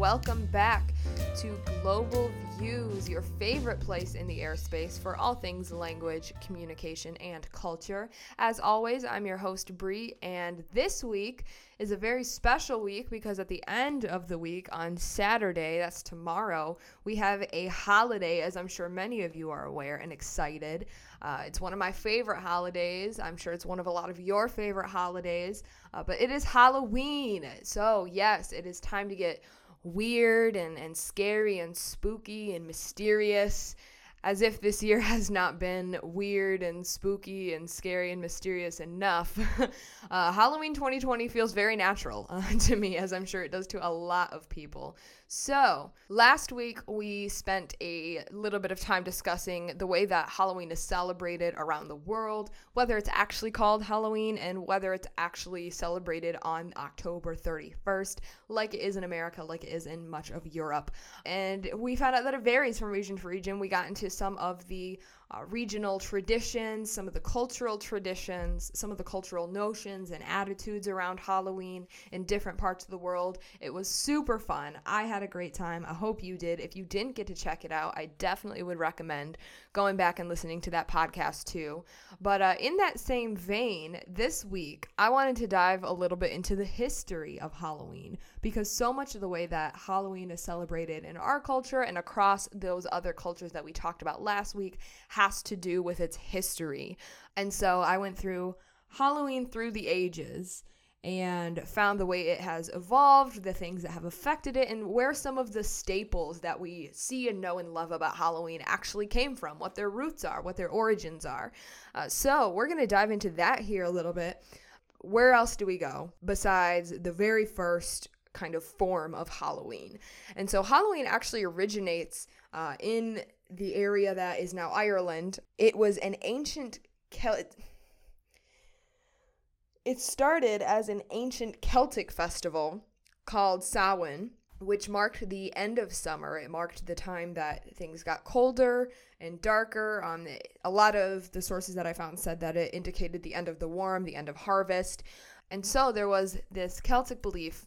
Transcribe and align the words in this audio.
welcome 0.00 0.46
back 0.46 0.94
to 1.36 1.60
Global 1.82 2.32
Views, 2.58 3.06
your 3.06 3.20
favorite 3.20 3.80
place 3.80 4.14
in 4.14 4.26
the 4.26 4.38
airspace 4.38 4.98
for 4.98 5.14
all 5.14 5.34
things 5.34 5.72
language, 5.72 6.32
communication, 6.40 7.18
and 7.18 7.46
culture. 7.52 8.08
As 8.38 8.58
always, 8.60 9.04
I'm 9.04 9.26
your 9.26 9.36
host, 9.36 9.76
Bree, 9.76 10.14
and 10.22 10.64
this 10.72 11.04
week 11.04 11.44
is 11.78 11.90
a 11.90 11.98
very 11.98 12.24
special 12.24 12.80
week 12.80 13.10
because 13.10 13.38
at 13.38 13.48
the 13.48 13.62
end 13.68 14.06
of 14.06 14.26
the 14.26 14.38
week, 14.38 14.70
on 14.72 14.96
Saturday, 14.96 15.76
that's 15.78 16.02
tomorrow, 16.02 16.78
we 17.04 17.14
have 17.16 17.44
a 17.52 17.66
holiday, 17.66 18.40
as 18.40 18.56
I'm 18.56 18.68
sure 18.68 18.88
many 18.88 19.22
of 19.22 19.36
you 19.36 19.50
are 19.50 19.66
aware 19.66 19.96
and 19.96 20.12
excited. 20.12 20.86
Uh, 21.20 21.42
it's 21.44 21.60
one 21.60 21.74
of 21.74 21.78
my 21.78 21.92
favorite 21.92 22.40
holidays. 22.40 23.20
I'm 23.20 23.36
sure 23.36 23.52
it's 23.52 23.66
one 23.66 23.78
of 23.78 23.86
a 23.86 23.90
lot 23.90 24.08
of 24.08 24.18
your 24.18 24.48
favorite 24.48 24.88
holidays, 24.88 25.62
uh, 25.92 26.02
but 26.02 26.18
it 26.20 26.30
is 26.30 26.42
Halloween. 26.42 27.46
So, 27.62 28.06
yes, 28.10 28.52
it 28.52 28.64
is 28.64 28.80
time 28.80 29.10
to 29.10 29.14
get 29.14 29.42
weird 29.82 30.56
and, 30.56 30.78
and 30.78 30.96
scary 30.96 31.58
and 31.58 31.76
spooky 31.76 32.54
and 32.54 32.66
mysterious 32.66 33.76
as 34.22 34.42
if 34.42 34.60
this 34.60 34.82
year 34.82 35.00
has 35.12 35.30
not 35.30 35.58
been 35.58 35.98
weird 36.02 36.62
and 36.62 36.86
spooky 36.86 37.54
and 37.54 37.68
scary 37.68 38.12
and 38.12 38.20
mysterious 38.20 38.80
enough. 38.80 39.38
uh, 40.10 40.32
Halloween 40.32 40.74
2020 40.74 41.28
feels 41.28 41.52
very 41.52 41.76
natural 41.76 42.26
uh, 42.30 42.42
to 42.60 42.76
me, 42.76 42.96
as 42.96 43.12
I'm 43.12 43.24
sure 43.24 43.42
it 43.42 43.52
does 43.52 43.66
to 43.68 43.86
a 43.86 43.90
lot 43.90 44.32
of 44.32 44.48
people. 44.48 44.96
So, 45.32 45.92
last 46.08 46.50
week 46.50 46.80
we 46.88 47.28
spent 47.28 47.76
a 47.80 48.24
little 48.32 48.58
bit 48.58 48.72
of 48.72 48.80
time 48.80 49.04
discussing 49.04 49.70
the 49.78 49.86
way 49.86 50.04
that 50.06 50.28
Halloween 50.28 50.72
is 50.72 50.80
celebrated 50.80 51.54
around 51.56 51.86
the 51.86 51.94
world, 51.94 52.50
whether 52.72 52.98
it's 52.98 53.08
actually 53.12 53.52
called 53.52 53.80
Halloween 53.80 54.38
and 54.38 54.66
whether 54.66 54.92
it's 54.92 55.06
actually 55.18 55.70
celebrated 55.70 56.36
on 56.42 56.72
October 56.76 57.36
31st, 57.36 58.18
like 58.48 58.74
it 58.74 58.80
is 58.80 58.96
in 58.96 59.04
America, 59.04 59.44
like 59.44 59.62
it 59.62 59.70
is 59.70 59.86
in 59.86 60.10
much 60.10 60.30
of 60.30 60.44
Europe. 60.48 60.90
And 61.24 61.70
we 61.76 61.94
found 61.94 62.16
out 62.16 62.24
that 62.24 62.34
it 62.34 62.40
varies 62.40 62.80
from 62.80 62.90
region 62.90 63.16
to 63.16 63.28
region. 63.28 63.60
We 63.60 63.68
got 63.68 63.86
into 63.86 64.10
some 64.10 64.36
of 64.38 64.66
the 64.66 64.98
uh, 65.32 65.44
regional 65.48 65.98
traditions, 65.98 66.90
some 66.90 67.06
of 67.06 67.14
the 67.14 67.20
cultural 67.20 67.78
traditions, 67.78 68.70
some 68.74 68.90
of 68.90 68.98
the 68.98 69.04
cultural 69.04 69.46
notions 69.46 70.10
and 70.10 70.24
attitudes 70.24 70.88
around 70.88 71.20
Halloween 71.20 71.86
in 72.12 72.24
different 72.24 72.58
parts 72.58 72.84
of 72.84 72.90
the 72.90 72.98
world. 72.98 73.38
It 73.60 73.72
was 73.72 73.88
super 73.88 74.38
fun. 74.38 74.78
I 74.86 75.04
had 75.04 75.19
a 75.22 75.28
great 75.28 75.54
time. 75.54 75.84
I 75.88 75.94
hope 75.94 76.22
you 76.22 76.36
did. 76.36 76.60
If 76.60 76.76
you 76.76 76.84
didn't 76.84 77.14
get 77.14 77.26
to 77.28 77.34
check 77.34 77.64
it 77.64 77.72
out, 77.72 77.94
I 77.96 78.10
definitely 78.18 78.62
would 78.62 78.78
recommend 78.78 79.38
going 79.72 79.96
back 79.96 80.18
and 80.18 80.28
listening 80.28 80.60
to 80.62 80.70
that 80.70 80.88
podcast 80.88 81.44
too. 81.44 81.84
But 82.20 82.42
uh, 82.42 82.54
in 82.58 82.76
that 82.76 83.00
same 83.00 83.36
vein, 83.36 84.00
this 84.06 84.44
week, 84.44 84.88
I 84.98 85.08
wanted 85.08 85.36
to 85.36 85.46
dive 85.46 85.84
a 85.84 85.92
little 85.92 86.16
bit 86.16 86.32
into 86.32 86.56
the 86.56 86.64
history 86.64 87.40
of 87.40 87.52
Halloween 87.52 88.18
because 88.42 88.70
so 88.70 88.92
much 88.92 89.14
of 89.14 89.20
the 89.20 89.28
way 89.28 89.46
that 89.46 89.76
Halloween 89.76 90.30
is 90.30 90.40
celebrated 90.40 91.04
in 91.04 91.16
our 91.16 91.40
culture 91.40 91.82
and 91.82 91.98
across 91.98 92.48
those 92.54 92.86
other 92.92 93.12
cultures 93.12 93.52
that 93.52 93.64
we 93.64 93.72
talked 93.72 94.02
about 94.02 94.22
last 94.22 94.54
week 94.54 94.78
has 95.08 95.42
to 95.44 95.56
do 95.56 95.82
with 95.82 96.00
its 96.00 96.16
history. 96.16 96.96
And 97.36 97.52
so 97.52 97.80
I 97.80 97.98
went 97.98 98.18
through 98.18 98.56
Halloween 98.88 99.46
through 99.46 99.70
the 99.70 99.86
ages 99.86 100.64
and 101.02 101.66
found 101.66 101.98
the 101.98 102.06
way 102.06 102.28
it 102.28 102.40
has 102.40 102.68
evolved, 102.74 103.42
the 103.42 103.52
things 103.52 103.82
that 103.82 103.90
have 103.90 104.04
affected 104.04 104.56
it, 104.56 104.68
and 104.68 104.86
where 104.86 105.14
some 105.14 105.38
of 105.38 105.52
the 105.52 105.64
staples 105.64 106.40
that 106.40 106.60
we 106.60 106.90
see 106.92 107.28
and 107.28 107.40
know 107.40 107.58
and 107.58 107.72
love 107.72 107.90
about 107.90 108.16
Halloween 108.16 108.60
actually 108.66 109.06
came 109.06 109.34
from, 109.34 109.58
what 109.58 109.74
their 109.74 109.88
roots 109.88 110.24
are, 110.24 110.42
what 110.42 110.56
their 110.56 110.68
origins 110.68 111.24
are. 111.24 111.52
Uh, 111.94 112.08
so, 112.08 112.50
we're 112.50 112.66
going 112.66 112.78
to 112.78 112.86
dive 112.86 113.10
into 113.10 113.30
that 113.30 113.60
here 113.60 113.84
a 113.84 113.90
little 113.90 114.12
bit. 114.12 114.42
Where 114.98 115.32
else 115.32 115.56
do 115.56 115.64
we 115.64 115.78
go 115.78 116.12
besides 116.22 116.92
the 116.98 117.12
very 117.12 117.46
first 117.46 118.08
kind 118.34 118.54
of 118.54 118.62
form 118.62 119.14
of 119.14 119.30
Halloween? 119.30 119.98
And 120.36 120.50
so, 120.50 120.62
Halloween 120.62 121.06
actually 121.06 121.44
originates 121.44 122.26
uh, 122.52 122.74
in 122.78 123.22
the 123.48 123.74
area 123.74 124.14
that 124.14 124.38
is 124.38 124.52
now 124.52 124.70
Ireland. 124.70 125.38
It 125.56 125.74
was 125.74 125.96
an 125.98 126.16
ancient 126.20 126.78
Celtic. 127.10 127.52
It 129.90 129.98
started 129.98 130.62
as 130.62 130.88
an 130.88 131.02
ancient 131.10 131.60
Celtic 131.60 132.12
festival 132.12 132.84
called 133.24 133.64
Samhain, 133.64 134.30
which 134.60 134.88
marked 134.88 135.28
the 135.28 135.52
end 135.56 135.80
of 135.80 135.92
summer. 135.92 136.38
It 136.38 136.48
marked 136.48 136.86
the 136.86 136.94
time 136.94 137.34
that 137.34 137.74
things 137.74 138.04
got 138.04 138.22
colder 138.22 138.92
and 139.20 139.42
darker. 139.42 140.00
Um, 140.04 140.28
a 140.64 140.70
lot 140.70 140.94
of 140.94 141.32
the 141.32 141.42
sources 141.42 141.74
that 141.74 141.88
I 141.88 141.92
found 141.92 142.20
said 142.20 142.38
that 142.38 142.56
it 142.56 142.72
indicated 142.72 143.24
the 143.24 143.34
end 143.34 143.48
of 143.48 143.58
the 143.58 143.66
warm, 143.66 144.04
the 144.04 144.14
end 144.14 144.28
of 144.28 144.36
harvest. 144.36 145.02
And 145.50 145.66
so 145.66 145.90
there 145.90 146.06
was 146.06 146.38
this 146.52 146.80
Celtic 146.80 147.20
belief 147.20 147.66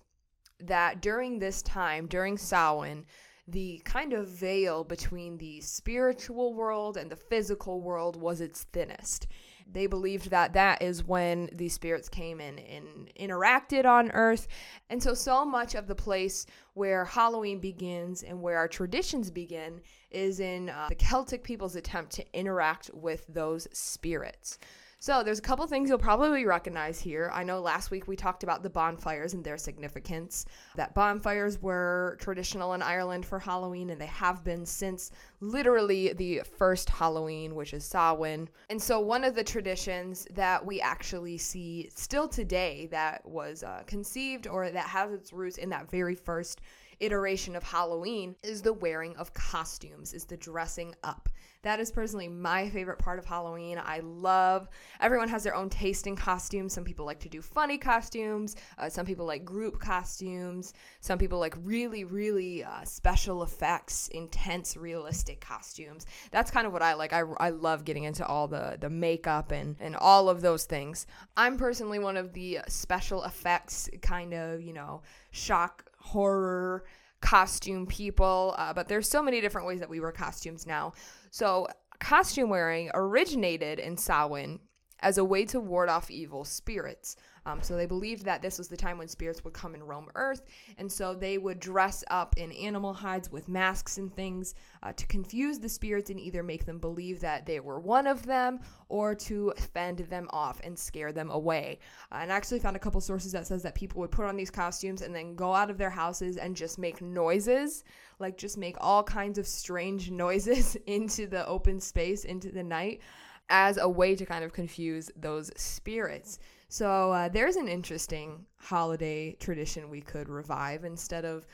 that 0.62 1.02
during 1.02 1.40
this 1.40 1.62
time, 1.62 2.08
during 2.08 2.38
Samhain, 2.38 3.06
the 3.50 3.82
kind 3.84 4.14
of 4.14 4.30
veil 4.30 4.86
between 4.86 5.38
the 5.40 5.60
spiritual 5.60 6.54
world 6.54 6.96
and 6.96 7.12
the 7.12 7.18
physical 7.18 7.82
world 7.82 8.16
was 8.16 8.40
its 8.40 8.64
thinnest. 8.72 9.28
They 9.72 9.88
believed 9.88 10.30
that 10.30 10.54
that 10.54 10.82
is 10.82 11.04
when 11.04 11.50
the 11.54 11.70
spirits 11.70 12.10
came 12.10 12.40
in 12.40 12.60
and 12.60 13.10
interacted 13.20 13.86
on 13.86 14.12
earth. 14.12 14.48
And 14.90 15.02
so, 15.02 15.14
so 15.14 15.46
much 15.46 15.76
of 15.76 15.88
the 15.88 15.96
place 15.96 16.46
where 16.74 17.06
Halloween 17.06 17.60
begins 17.60 18.24
and 18.24 18.42
where 18.42 18.58
our 18.58 18.68
traditions 18.68 19.32
begin 19.32 19.82
is 20.12 20.40
in 20.40 20.70
uh, 20.70 20.88
the 20.90 20.96
Celtic 20.96 21.44
people's 21.44 21.76
attempt 21.76 22.12
to 22.14 22.26
interact 22.34 22.92
with 22.94 23.26
those 23.28 23.68
spirits. 23.74 24.60
So 25.04 25.22
there's 25.22 25.40
a 25.40 25.42
couple 25.42 25.68
things 25.68 25.90
you'll 25.90 25.98
probably 25.98 26.46
recognize 26.46 26.98
here. 26.98 27.30
I 27.34 27.44
know 27.44 27.60
last 27.60 27.92
week 27.92 28.08
we 28.08 28.16
talked 28.16 28.42
about 28.42 28.64
the 28.64 28.70
bonfires 28.70 29.34
and 29.34 29.44
their 29.44 29.58
significance. 29.58 30.46
That 30.78 30.96
bonfires 30.96 31.62
were 31.62 32.16
traditional 32.22 32.74
in 32.74 32.82
Ireland 32.82 33.26
for 33.26 33.38
Halloween, 33.38 33.90
and 33.90 34.00
they 34.00 34.06
have 34.06 34.46
been 34.46 34.66
since 34.66 35.12
literally 35.42 36.14
the 36.14 36.44
first 36.58 36.90
Halloween, 36.90 37.54
which 37.54 37.74
is 37.74 37.84
Samhain. 37.84 38.48
And 38.70 38.82
so 38.82 39.02
one 39.02 39.26
of 39.26 39.36
the 39.36 39.44
traditions 39.44 40.26
that 40.36 40.66
we 40.66 40.80
actually 40.80 41.38
see 41.38 41.90
still 41.94 42.30
today 42.30 42.88
that 42.92 43.26
was 43.26 43.62
uh, 43.62 43.84
conceived 43.86 44.48
or 44.48 44.70
that 44.70 44.88
has 44.88 45.12
its 45.12 45.34
roots 45.34 45.58
in 45.58 45.68
that 45.72 45.92
very 45.92 46.16
first 46.16 46.62
iteration 47.02 47.58
of 47.58 47.64
Halloween 47.64 48.38
is 48.42 48.62
the 48.62 48.72
wearing 48.72 49.18
of 49.18 49.34
costumes, 49.34 50.14
is 50.14 50.24
the 50.24 50.38
dressing 50.38 50.96
up. 51.04 51.28
That 51.64 51.80
is 51.80 51.92
personally 51.92 52.28
my 52.28 52.70
favorite 52.70 53.00
part 53.00 53.20
of 53.20 53.26
Halloween. 53.26 53.82
I 53.84 54.00
love 54.00 54.68
everyone 55.00 55.30
has 55.30 55.44
their 55.44 55.56
own 55.56 55.70
taste 55.70 56.08
in 56.08 56.16
costumes. 56.16 56.74
Some 56.74 56.84
people 56.84 57.06
like 57.06 57.22
to 57.22 57.30
do 57.30 57.42
funny 57.42 57.78
costumes. 57.78 58.58
Uh, 58.78 58.90
some 58.90 59.06
people 59.06 59.26
like 59.26 59.46
group 59.46 59.80
costumes. 59.80 60.74
Some 61.00 61.18
people 61.18 61.40
like 61.40 61.56
really, 61.64 62.04
really 62.04 62.66
uh, 62.66 62.84
special 62.84 63.44
effects, 63.44 64.10
intense, 64.10 64.76
realistic 64.76 65.40
costumes. 65.40 66.06
That's 66.32 66.52
kind 66.52 66.68
of 66.68 66.74
what 66.74 66.82
I 66.82 66.96
like. 66.96 67.14
I, 67.14 67.22
I 67.40 67.52
love 67.52 67.86
getting 67.86 68.04
into 68.04 68.26
all 68.26 68.50
the 68.50 68.78
the 68.80 68.90
makeup 68.90 69.52
and 69.52 69.78
and 69.80 69.96
all 69.96 70.30
of 70.30 70.42
those 70.42 70.66
things. 70.66 71.08
I'm 71.38 71.58
personally 71.58 72.00
one 72.00 72.18
of 72.18 72.34
the 72.34 72.60
special 72.68 73.24
effects 73.24 73.90
kind 74.02 74.34
of 74.34 74.62
you 74.62 74.74
know 74.74 75.02
shock 75.32 75.86
horror 75.98 76.84
costume 77.24 77.88
people, 77.88 78.54
uh, 78.58 78.74
but 78.74 78.90
there's 78.90 79.10
so 79.10 79.24
many 79.24 79.40
different 79.40 79.66
ways 79.66 79.80
that 79.80 79.90
we 79.90 80.02
wear 80.02 80.12
costumes 80.12 80.68
now. 80.68 80.92
So, 81.32 81.68
costume 82.00 82.50
wearing 82.50 82.92
originated 82.94 83.80
in 83.80 83.96
Samhain 83.96 84.60
as 85.00 85.18
a 85.18 85.24
way 85.24 85.46
to 85.46 85.60
ward 85.60 85.88
off 85.88 86.12
evil 86.12 86.44
spirits. 86.44 87.16
Um, 87.46 87.62
so 87.62 87.76
they 87.76 87.86
believed 87.86 88.24
that 88.26 88.42
this 88.42 88.58
was 88.58 88.68
the 88.68 88.78
time 88.78 88.98
when 88.98 89.08
spirits 89.08 89.44
would 89.44 89.54
come 89.54 89.74
and 89.74 89.88
roam 89.88 90.08
Earth, 90.16 90.44
and 90.78 90.92
so 90.92 91.14
they 91.14 91.38
would 91.38 91.60
dress 91.60 92.04
up 92.10 92.36
in 92.38 92.52
animal 92.54 92.94
hides 92.94 93.32
with 93.32 93.50
masks 93.50 93.98
and 93.98 94.14
things 94.16 94.56
uh, 94.82 94.94
to 94.94 95.06
confuse 95.08 95.60
the 95.60 95.70
spirits 95.70 96.10
and 96.10 96.20
either 96.20 96.44
make 96.44 96.66
them 96.66 96.80
believe 96.80 97.20
that 97.20 97.46
they 97.46 97.60
were 97.60 97.80
one 97.80 98.08
of 98.08 98.26
them 98.26 98.60
or 98.90 99.16
to 99.16 99.54
fend 99.74 100.00
them 100.00 100.28
off 100.32 100.62
and 100.64 100.78
scare 100.78 101.12
them 101.12 101.30
away. 101.32 101.80
Uh, 102.12 102.20
and 102.22 102.32
I 102.32 102.36
actually 102.36 102.60
found 102.60 102.76
a 102.76 102.80
couple 102.80 103.02
sources 103.02 103.32
that 103.34 103.48
says 103.48 103.64
that 103.64 103.76
people 103.76 104.00
would 104.02 104.12
put 104.12 104.26
on 104.26 104.36
these 104.36 104.52
costumes 104.52 105.02
and 105.02 105.14
then 105.14 105.36
go 105.36 105.54
out 105.54 105.70
of 105.70 105.78
their 105.78 105.90
houses 105.90 106.38
and 106.38 106.56
just 106.56 106.78
make 106.78 107.02
noises, 107.02 107.84
like 108.20 108.38
just 108.38 108.58
make 108.58 108.78
all 108.80 109.04
kinds 109.04 109.38
of 109.38 109.48
strange 109.48 110.12
noises 110.24 110.76
into 110.88 111.28
the 111.28 111.46
open 111.48 111.80
space, 111.80 112.24
into 112.24 112.52
the 112.52 112.64
night 112.64 113.02
as 113.50 113.78
a 113.78 113.88
way 113.88 114.16
to 114.16 114.26
kind 114.26 114.44
of 114.44 114.54
confuse 114.54 115.12
those 115.16 115.52
spirits. 115.56 116.40
So 116.74 117.12
uh, 117.12 117.30
there's 117.30 117.56
an 117.56 117.68
interesting 117.68 118.48
holiday 118.58 119.34
tradition 119.34 119.92
we 119.92 120.02
could 120.02 120.28
revive 120.28 120.86
instead 120.86 121.24
of 121.24 121.46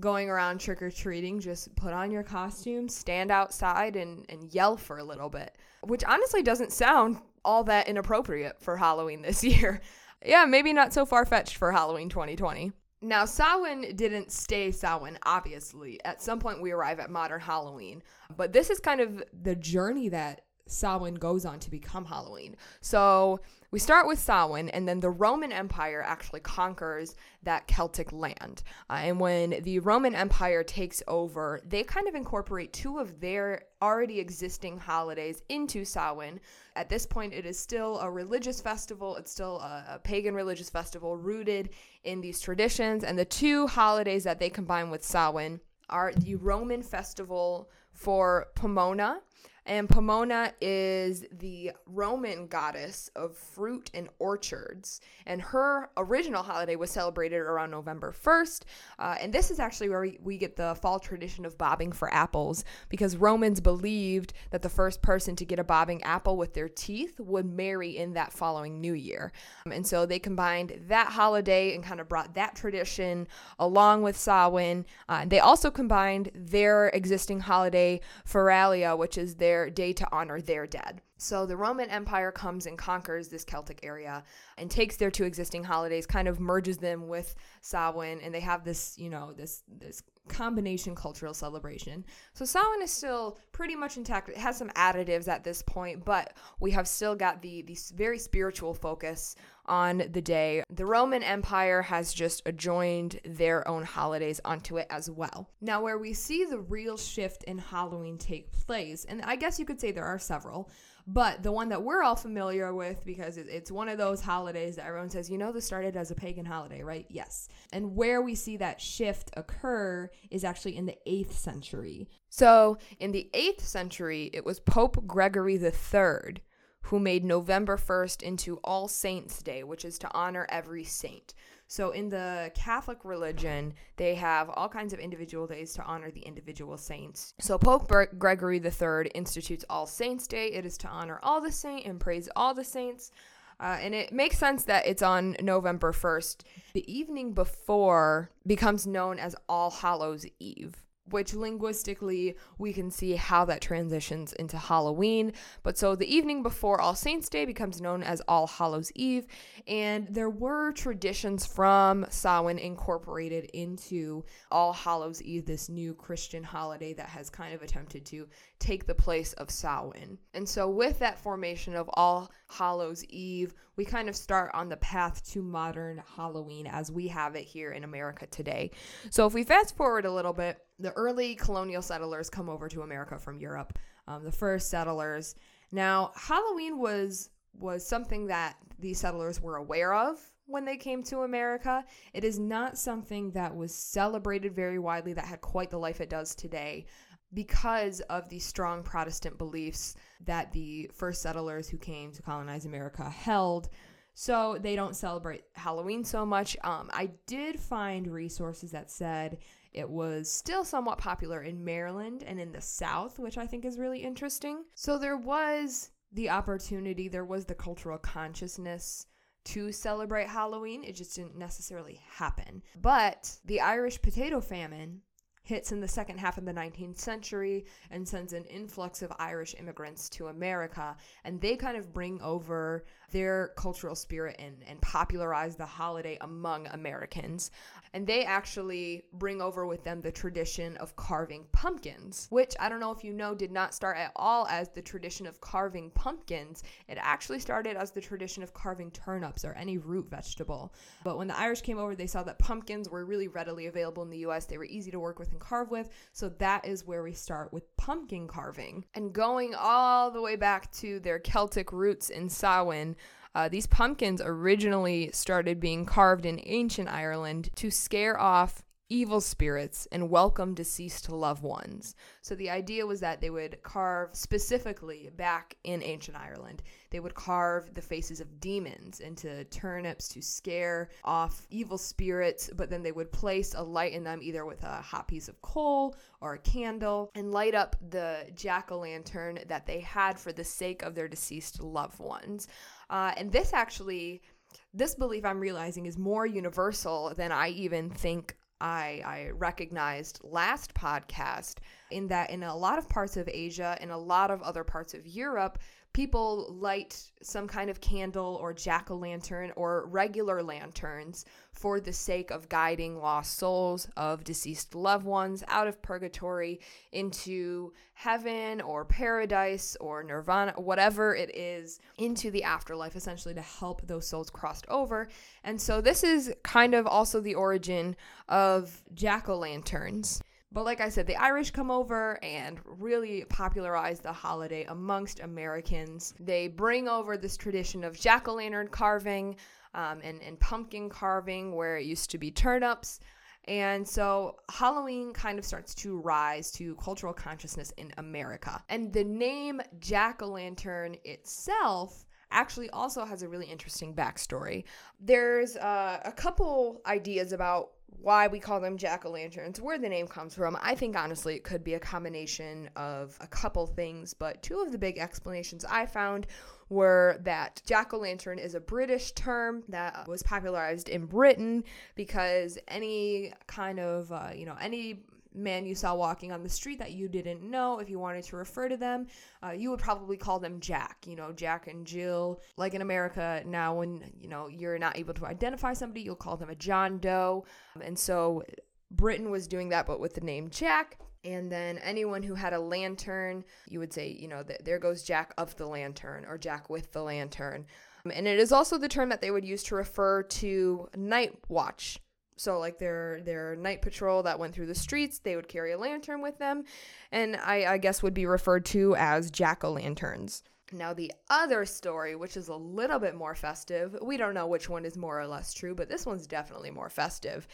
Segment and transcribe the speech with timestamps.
[0.00, 4.78] going around trick or treating, just put on your costume, stand outside, and, and yell
[4.78, 9.82] for a little bit, which honestly doesn't sound all that inappropriate for Halloween this year.
[10.24, 12.72] yeah, maybe not so far fetched for Halloween 2020.
[13.02, 16.02] Now, Samhain didn't stay Samhain, obviously.
[16.02, 18.02] At some point, we arrive at modern Halloween.
[18.34, 22.56] But this is kind of the journey that Samhain goes on to become Halloween.
[22.80, 28.62] So we start with Samhain, and then the Roman Empire actually conquers that Celtic land.
[28.90, 33.62] Uh, and when the Roman Empire takes over, they kind of incorporate two of their
[33.80, 36.38] already existing holidays into Samhain.
[36.76, 40.70] At this point, it is still a religious festival, it's still a, a pagan religious
[40.70, 41.70] festival rooted
[42.04, 43.04] in these traditions.
[43.04, 49.20] And the two holidays that they combine with Samhain are the Roman festival for Pomona
[49.64, 55.00] and Pomona is the Roman goddess of fruit and orchards.
[55.24, 58.62] And her original holiday was celebrated around November 1st.
[58.98, 62.12] Uh, and this is actually where we, we get the fall tradition of bobbing for
[62.12, 66.68] apples because Romans believed that the first person to get a bobbing apple with their
[66.68, 69.32] teeth would marry in that following new year.
[69.64, 73.28] Um, and so they combined that holiday and kind of brought that tradition
[73.60, 74.86] along with Samhain.
[75.08, 80.40] Uh, they also combined their existing holiday, Feralia, which is their their day to honor
[80.40, 81.02] their dead.
[81.18, 84.24] So the Roman Empire comes and conquers this Celtic area
[84.56, 88.64] and takes their two existing holidays, kind of merges them with Samhain, and they have
[88.64, 92.04] this, you know, this this combination cultural celebration.
[92.32, 94.28] So Samhain is still pretty much intact.
[94.28, 98.18] It has some additives at this point, but we have still got the the very
[98.18, 99.36] spiritual focus
[99.66, 100.64] on the day.
[100.70, 105.48] The Roman Empire has just adjoined their own holidays onto it as well.
[105.60, 109.64] Now, where we see the real shift in Halloween take place, and I guess you
[109.64, 110.70] could say there are several,
[111.06, 114.86] but the one that we're all familiar with, because it's one of those holidays that
[114.86, 117.06] everyone says, you know, this started as a pagan holiday, right?
[117.08, 117.48] Yes.
[117.72, 122.08] And where we see that shift occur is actually in the 8th century.
[122.28, 126.42] So in the 8th century, it was Pope Gregory III
[126.82, 131.34] who made November 1st into All Saints' Day, which is to honor every saint.
[131.66, 136.20] So in the Catholic religion, they have all kinds of individual days to honor the
[136.20, 137.32] individual saints.
[137.40, 140.48] So Pope Gregory III institutes All Saints' Day.
[140.48, 143.10] It is to honor all the saints and praise all the saints.
[143.58, 146.42] Uh, and it makes sense that it's on November 1st.
[146.74, 150.76] The evening before becomes known as All Hallows Eve
[151.10, 155.32] which linguistically we can see how that transitions into Halloween.
[155.62, 159.26] But so the evening before All Saints' Day becomes known as All Hallows Eve,
[159.66, 166.92] and there were traditions from Samhain incorporated into All Hallows Eve, this new Christian holiday
[166.94, 168.28] that has kind of attempted to
[168.58, 170.18] take the place of Samhain.
[170.34, 174.76] And so with that formation of All Hallows Eve, we kind of start on the
[174.76, 178.70] path to modern Halloween as we have it here in America today.
[179.10, 182.82] So if we fast forward a little bit, the early colonial settlers come over to
[182.82, 185.34] America from Europe, um, the first settlers.
[185.70, 191.20] Now, Halloween was was something that these settlers were aware of when they came to
[191.20, 191.84] America.
[192.14, 196.08] It is not something that was celebrated very widely that had quite the life it
[196.08, 196.86] does today
[197.34, 203.08] because of the strong Protestant beliefs that the first settlers who came to colonize America
[203.08, 203.68] held.
[204.14, 206.56] So they don't celebrate Halloween so much.
[206.64, 209.38] Um, I did find resources that said
[209.72, 213.78] it was still somewhat popular in Maryland and in the South, which I think is
[213.78, 214.64] really interesting.
[214.74, 219.06] So there was the opportunity, there was the cultural consciousness
[219.44, 220.84] to celebrate Halloween.
[220.84, 222.62] It just didn't necessarily happen.
[222.80, 225.00] But the Irish potato famine
[225.44, 229.54] hits in the second half of the 19th century and sends an influx of Irish
[229.58, 230.96] immigrants to America.
[231.24, 236.66] And they kind of bring over their cultural spirit and, and popularize the holiday among
[236.68, 237.50] Americans.
[237.94, 242.80] And they actually bring over with them the tradition of carving pumpkins, which I don't
[242.80, 246.62] know if you know did not start at all as the tradition of carving pumpkins.
[246.88, 250.74] It actually started as the tradition of carving turnips or any root vegetable.
[251.04, 254.10] But when the Irish came over, they saw that pumpkins were really readily available in
[254.10, 254.46] the US.
[254.46, 255.90] They were easy to work with and carve with.
[256.12, 258.84] So that is where we start with pumpkin carving.
[258.94, 262.96] And going all the way back to their Celtic roots in Samhain,
[263.34, 268.62] uh, these pumpkins originally started being carved in ancient Ireland to scare off
[268.92, 271.94] evil spirits and welcome deceased loved ones.
[272.20, 276.62] So the idea was that they would carve specifically back in ancient Ireland.
[276.90, 282.68] They would carve the faces of demons into turnips to scare off evil spirits, but
[282.68, 285.96] then they would place a light in them either with a hot piece of coal
[286.20, 290.44] or a candle and light up the jack o' lantern that they had for the
[290.44, 292.46] sake of their deceased loved ones.
[292.92, 294.20] Uh, and this actually,
[294.74, 300.74] this belief I'm realizing is more universal than I even think I, I recognized last
[300.74, 301.54] podcast
[301.90, 304.92] in that in a lot of parts of Asia, in a lot of other parts
[304.92, 305.58] of Europe,
[305.92, 311.92] people light some kind of candle or jack o' lantern or regular lanterns for the
[311.92, 316.60] sake of guiding lost souls of deceased loved ones out of purgatory
[316.92, 323.86] into heaven or paradise or nirvana, whatever it is, into the afterlife, essentially to help
[323.86, 325.08] those souls crossed over.
[325.44, 327.96] And so this is kind of also the origin
[328.28, 330.22] of jack o' lanterns.
[330.52, 336.12] But like I said, the Irish come over and really popularize the holiday amongst Americans.
[336.20, 339.36] They bring over this tradition of jack o' lantern carving
[339.74, 343.00] um, and, and pumpkin carving, where it used to be turnips.
[343.48, 348.62] And so Halloween kind of starts to rise to cultural consciousness in America.
[348.68, 354.64] And the name jack o' lantern itself actually also has a really interesting backstory.
[355.00, 359.88] There's uh, a couple ideas about why we call them jack o' lanterns, where the
[359.88, 360.56] name comes from.
[360.60, 364.72] I think honestly it could be a combination of a couple things, but two of
[364.72, 366.26] the big explanations I found
[366.68, 372.58] were that jack o' lantern is a British term that was popularized in Britain because
[372.68, 375.04] any kind of, uh, you know, any
[375.34, 378.36] man you saw walking on the street that you didn't know, if you wanted to
[378.36, 379.06] refer to them,
[379.44, 382.40] uh, you would probably call them Jack, you know, Jack and Jill.
[382.56, 386.36] Like in America now, when, you know, you're not able to identify somebody, you'll call
[386.36, 387.44] them a John Doe.
[387.80, 388.42] And so
[388.90, 390.98] Britain was doing that, but with the name Jack.
[391.24, 395.32] And then anyone who had a lantern, you would say, you know, there goes Jack
[395.38, 397.66] of the lantern or Jack with the lantern.
[398.12, 402.00] And it is also the term that they would use to refer to night watch
[402.42, 405.78] so like their their night patrol that went through the streets, they would carry a
[405.78, 406.64] lantern with them,
[407.10, 410.42] and I, I guess would be referred to as jack o' lanterns.
[410.72, 414.68] Now, the other story, which is a little bit more festive, we don't know which
[414.70, 417.46] one is more or less true, but this one's definitely more festive,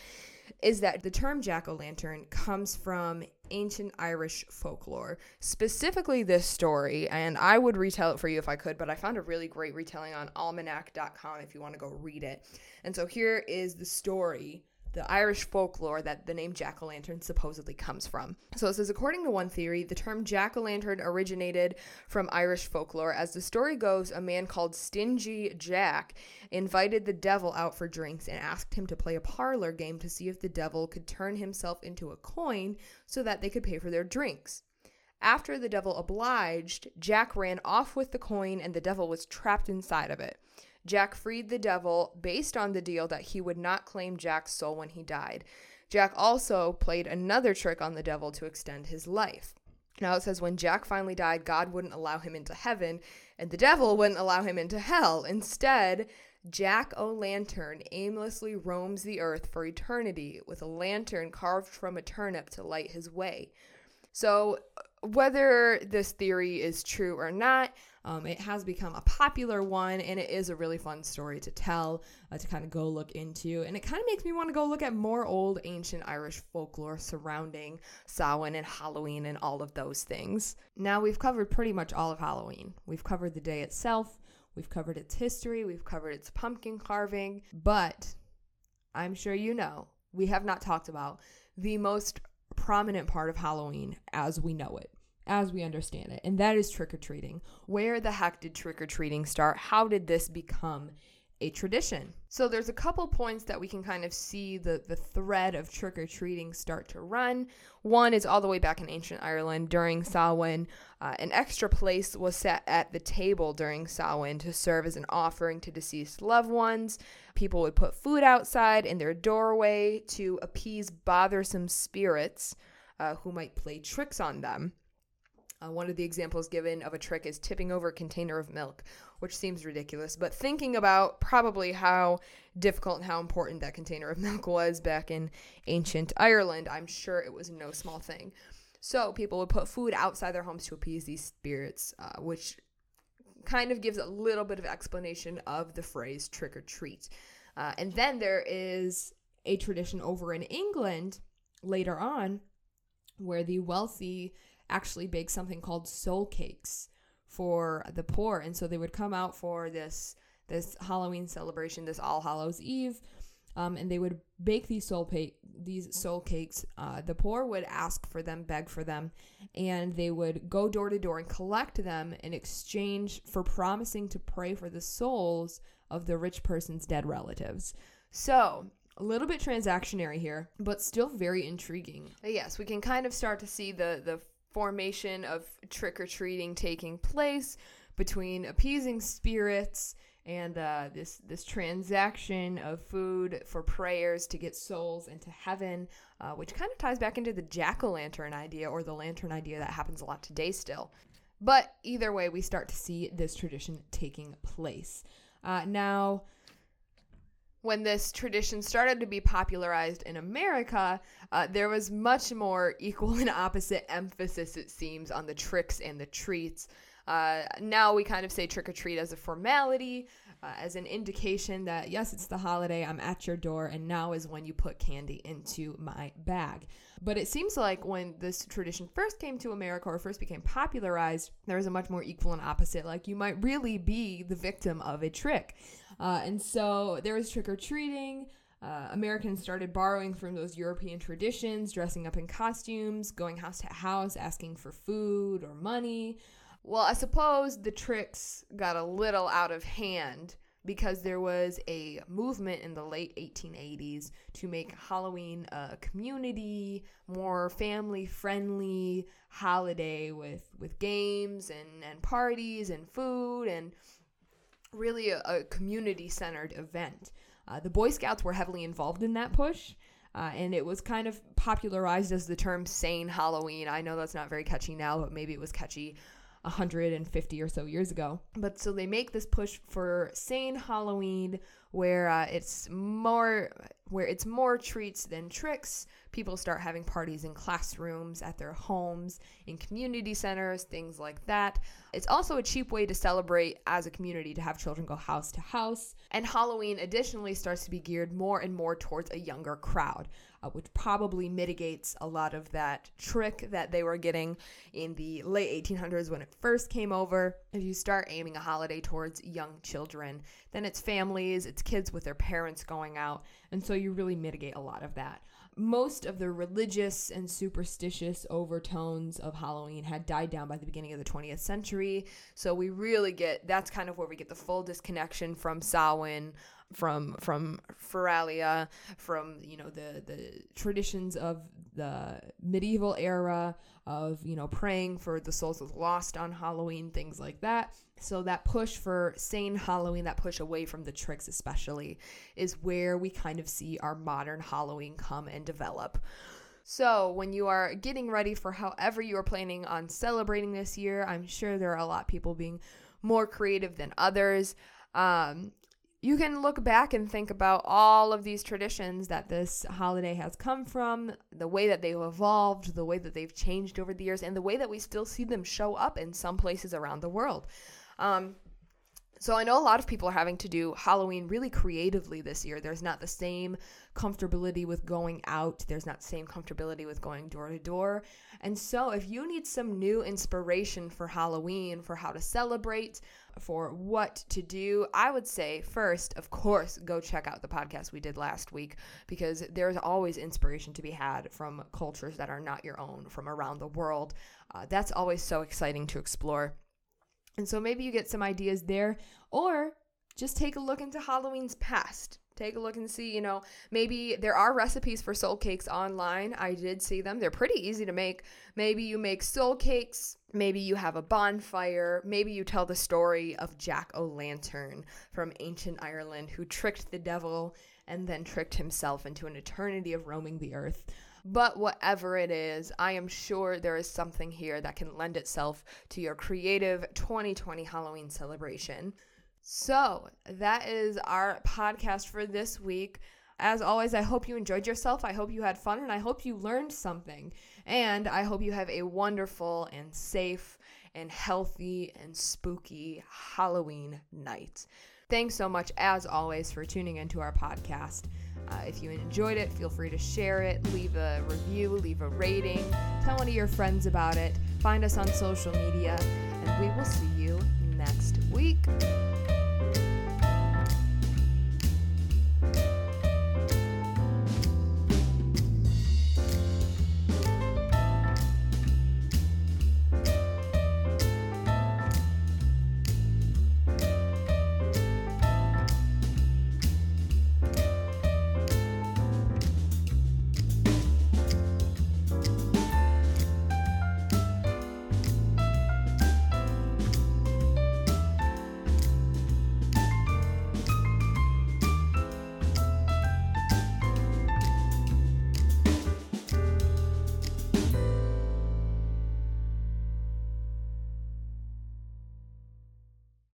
[0.63, 5.19] is that the term jack o' lantern comes from ancient Irish folklore.
[5.41, 8.95] Specifically, this story, and I would retell it for you if I could, but I
[8.95, 12.45] found a really great retelling on almanac.com if you want to go read it.
[12.85, 17.21] And so here is the story the Irish folklore that the name jack o' lantern
[17.21, 18.37] supposedly comes from.
[18.57, 21.77] So it says, according to one theory, the term jack o' lantern originated
[22.09, 23.13] from Irish folklore.
[23.13, 26.15] As the story goes, a man called Stingy Jack
[26.51, 30.09] invited the devil out for drinks and asked him to play a parlor game to
[30.09, 32.77] see if the devil could turn himself into a coin
[33.07, 34.63] so that they could pay for their drinks.
[35.21, 39.69] After the devil obliged, Jack ran off with the coin and the devil was trapped
[39.69, 40.39] inside of it.
[40.89, 44.75] Jack freed the devil based on the deal that he would not claim Jack's soul
[44.75, 45.45] when he died.
[45.89, 49.55] Jack also played another trick on the devil to extend his life.
[50.01, 53.01] Now it says when Jack finally died, God wouldn't allow him into heaven,
[53.39, 55.25] and the devil wouldn't allow him into hell.
[55.25, 56.09] Instead,
[56.51, 62.03] Jack o' Lantern aimlessly roams the earth for eternity with a lantern carved from a
[62.03, 63.51] turnip to light his way.
[64.13, 64.59] So,
[65.03, 67.73] whether this theory is true or not,
[68.09, 71.51] um, it has become a popular one, and it is a really fun story to
[71.51, 73.65] tell, uh, to kind of go look into.
[73.65, 76.41] And it kind of makes me want to go look at more old ancient Irish
[76.51, 80.57] folklore surrounding Samhain and Halloween and all of those things.
[80.75, 82.73] Now, we've covered pretty much all of Halloween.
[82.87, 84.19] We've covered the day itself,
[84.57, 88.15] we've covered its history, we've covered its pumpkin carving, but
[88.95, 91.21] I'm sure you know, we have not talked about
[91.59, 92.23] the most
[92.57, 94.91] prominent part of Halloween as we know it,
[95.29, 97.41] as we understand it, and that is trick or treating.
[97.67, 99.57] Where the heck did trick or treating start?
[99.57, 100.91] How did this become
[101.41, 102.13] a tradition?
[102.29, 105.71] So there's a couple points that we can kind of see the the thread of
[105.71, 107.47] trick or treating start to run.
[107.83, 110.67] One is all the way back in ancient Ireland during Samhain.
[111.01, 115.07] Uh, an extra place was set at the table during Samhain to serve as an
[115.09, 116.99] offering to deceased loved ones.
[117.35, 122.57] People would put food outside in their doorway to appease bothersome spirits
[122.99, 124.73] uh, who might play tricks on them.
[125.61, 128.53] Uh, one of the examples given of a trick is tipping over a container of
[128.53, 128.85] milk,
[129.19, 132.19] which seems ridiculous, but thinking about probably how
[132.59, 135.31] difficult and how important that container of milk was back in
[135.67, 138.33] ancient Ireland, I'm sure it was no small thing.
[138.81, 142.57] So people would put food outside their homes to appease these spirits, uh, which
[143.45, 147.09] kind of gives a little bit of explanation of the phrase trick or treat.
[147.57, 149.13] Uh, and then there is
[149.45, 151.19] a tradition over in England
[151.63, 152.41] later on
[153.19, 154.33] where the wealthy
[154.71, 156.89] actually bake something called soul cakes
[157.27, 160.17] for the poor and so they would come out for this
[160.49, 163.01] this Halloween celebration this All Hallows Eve
[163.59, 165.35] um, and they would bake these soul pa-
[165.65, 166.65] these soul cakes.
[166.79, 169.11] Uh, the poor would ask for them, beg for them,
[169.57, 174.19] and they would go door to door and collect them in exchange for promising to
[174.21, 175.61] pray for the souls
[175.91, 177.75] of the rich person's dead relatives.
[178.13, 182.09] So a little bit transactionary here, but still very intriguing.
[182.23, 184.21] Yes, we can kind of start to see the the
[184.53, 187.57] formation of trick or treating taking place
[187.97, 189.95] between appeasing spirits
[190.29, 195.89] and uh, this this transaction of food for prayers to get souls into heaven,
[196.21, 199.33] uh, which kind of ties back into the jack o' lantern idea or the lantern
[199.33, 200.93] idea that happens a lot today still.
[201.41, 205.05] But either way, we start to see this tradition taking place.
[205.43, 206.25] Uh, now,
[207.63, 211.01] when this tradition started to be popularized in America,
[211.33, 216.01] uh, there was much more equal and opposite emphasis, it seems, on the tricks and
[216.01, 216.69] the treats.
[217.07, 220.07] Uh, now we kind of say trick or treat as a formality,
[220.43, 224.13] uh, as an indication that yes, it's the holiday, I'm at your door, and now
[224.13, 226.67] is when you put candy into my bag.
[227.03, 231.31] But it seems like when this tradition first came to America or first became popularized,
[231.47, 232.85] there was a much more equal and opposite.
[232.85, 235.57] Like you might really be the victim of a trick.
[236.01, 238.27] Uh, and so there was trick or treating.
[238.61, 243.67] Uh, Americans started borrowing from those European traditions, dressing up in costumes, going house to
[243.69, 246.19] house, asking for food or money.
[246.65, 252.01] Well, I suppose the tricks got a little out of hand because there was a
[252.09, 260.51] movement in the late 1880s to make Halloween a community, more family friendly holiday with,
[260.59, 263.73] with games and, and parties and food and
[264.73, 267.11] really a, a community centered event.
[267.47, 269.75] Uh, the Boy Scouts were heavily involved in that push.
[270.15, 273.69] Uh, and it was kind of popularized as the term sane Halloween.
[273.69, 275.97] I know that's not very catchy now, but maybe it was catchy
[276.43, 278.21] 150 or so years ago.
[278.37, 281.41] But so they make this push for sane Halloween
[281.71, 283.51] where uh, it's more
[283.91, 285.87] where it's more treats than tricks.
[286.13, 291.59] People start having parties in classrooms, at their homes, in community centers, things like that.
[291.93, 295.33] It's also a cheap way to celebrate as a community to have children go house
[295.33, 295.95] to house.
[296.11, 300.09] And Halloween additionally starts to be geared more and more towards a younger crowd
[300.43, 304.37] uh, which probably mitigates a lot of that trick that they were getting
[304.73, 307.37] in the late 1800s when it first came over.
[307.53, 312.05] If you start aiming a holiday towards young children, then it's families, it's kids with
[312.05, 315.23] their parents going out, and so you really mitigate a lot of that
[315.59, 320.93] most of the religious and superstitious overtones of Halloween had died down by the beginning
[320.93, 322.07] of the 20th century.
[322.35, 326.33] So we really get that's kind of where we get the full disconnection from Samhain,
[326.73, 331.43] from from Feralia, from you know the the traditions of
[331.75, 337.19] the medieval era of you know praying for the souls of lost on Halloween, things
[337.19, 337.75] like that.
[338.01, 341.99] So that push for sane Halloween, that push away from the tricks especially,
[342.37, 345.99] is where we kind of see our modern Halloween come and develop.
[346.71, 351.03] So, when you are getting ready for however you are planning on celebrating this year,
[351.05, 352.61] I'm sure there are a lot of people being
[353.01, 354.55] more creative than others.
[354.95, 355.53] Um,
[356.01, 360.37] you can look back and think about all of these traditions that this holiday has
[360.37, 364.23] come from, the way that they've evolved, the way that they've changed over the years,
[364.23, 367.09] and the way that we still see them show up in some places around the
[367.09, 367.49] world.
[367.99, 368.37] Um,
[369.21, 372.45] so I know a lot of people are having to do Halloween really creatively this
[372.45, 372.61] year.
[372.61, 373.57] There's not the same
[373.95, 375.65] comfortability with going out.
[375.67, 378.05] There's not the same comfortability with going door to door.
[378.41, 383.01] And so if you need some new inspiration for Halloween, for how to celebrate,
[383.39, 387.93] for what to do, I would say first, of course, go check out the podcast
[387.93, 388.77] we did last week
[389.07, 393.29] because there's always inspiration to be had from cultures that are not your own from
[393.29, 394.15] around the world.
[394.55, 396.55] Uh, that's always so exciting to explore.
[397.39, 398.99] And so maybe you get some ideas there,
[399.31, 399.73] or
[400.17, 402.19] just take a look into Halloween's past.
[402.35, 406.35] Take a look and see, you know, maybe there are recipes for soul cakes online.
[406.35, 407.19] I did see them.
[407.19, 408.23] They're pretty easy to make.
[408.55, 410.19] Maybe you make soul cakes.
[410.33, 412.01] Maybe you have a bonfire.
[412.05, 416.99] Maybe you tell the story of Jack o' Lantern from ancient Ireland who tricked the
[416.99, 417.57] devil
[417.89, 420.85] and then tricked himself into an eternity of roaming the earth.
[421.25, 425.65] But whatever it is, I am sure there is something here that can lend itself
[425.91, 428.93] to your creative 2020 Halloween celebration.
[429.41, 433.01] So, that is our podcast for this week.
[433.41, 435.05] As always, I hope you enjoyed yourself.
[435.05, 437.33] I hope you had fun and I hope you learned something.
[437.67, 440.59] And I hope you have a wonderful and safe
[440.95, 444.67] and healthy and spooky Halloween night.
[445.11, 448.03] Thanks so much, as always, for tuning into our podcast.
[448.51, 452.09] Uh, if you enjoyed it, feel free to share it, leave a review, leave a
[452.11, 452.63] rating,
[453.03, 455.97] tell one of your friends about it, find us on social media,
[456.45, 457.41] and we will see you
[457.79, 458.59] next week.